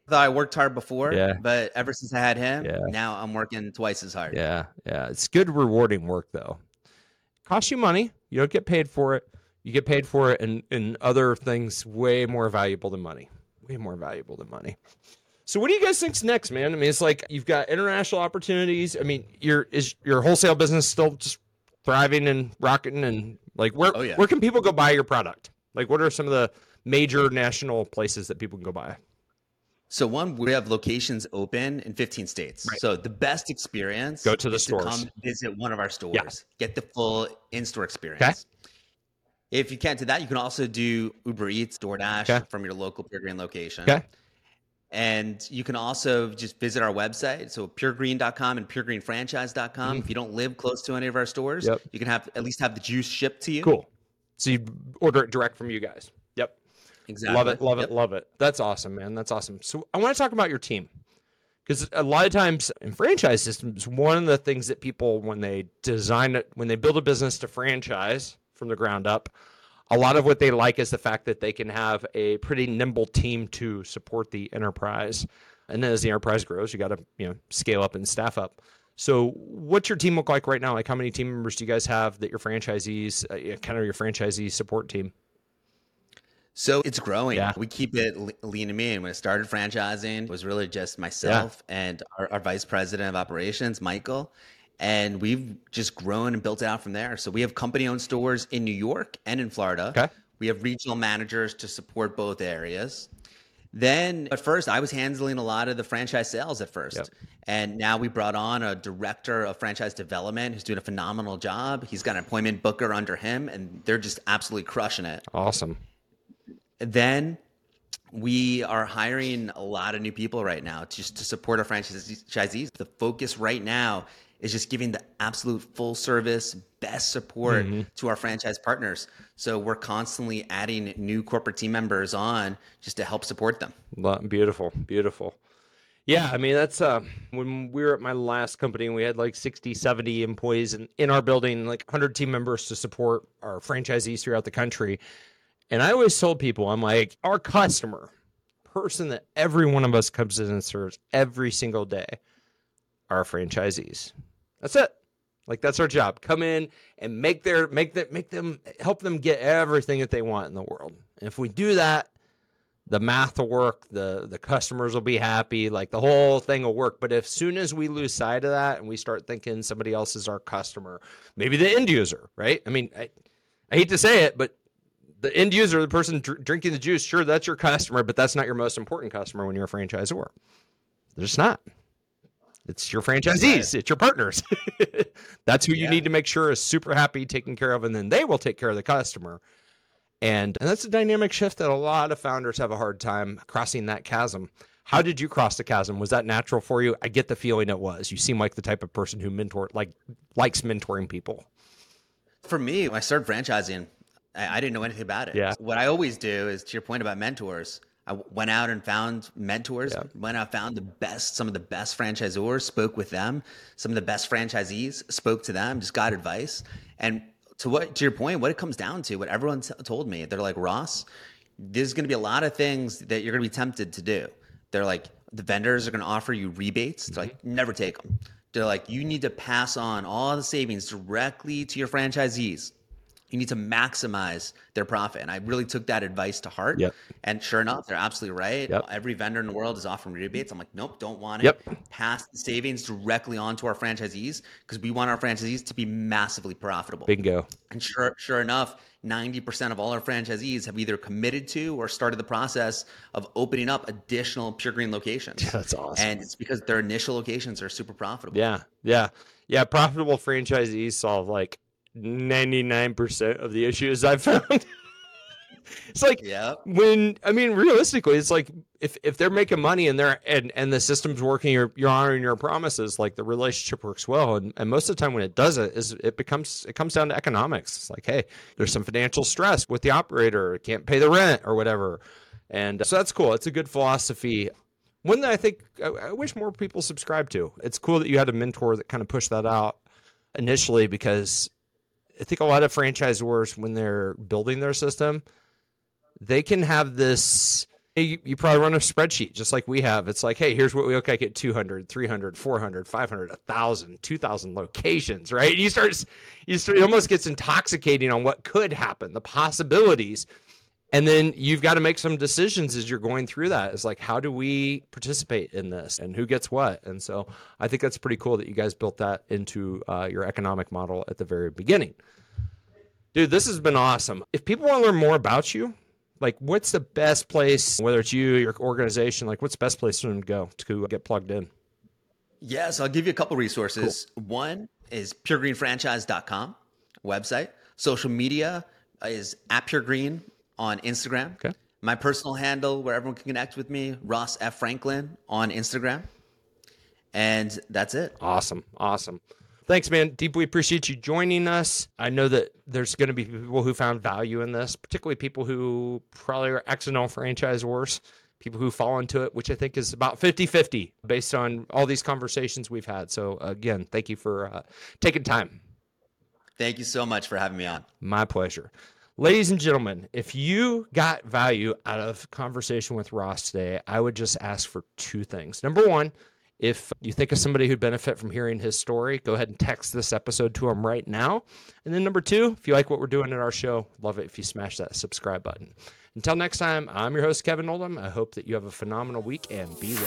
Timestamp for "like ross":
220.41-221.05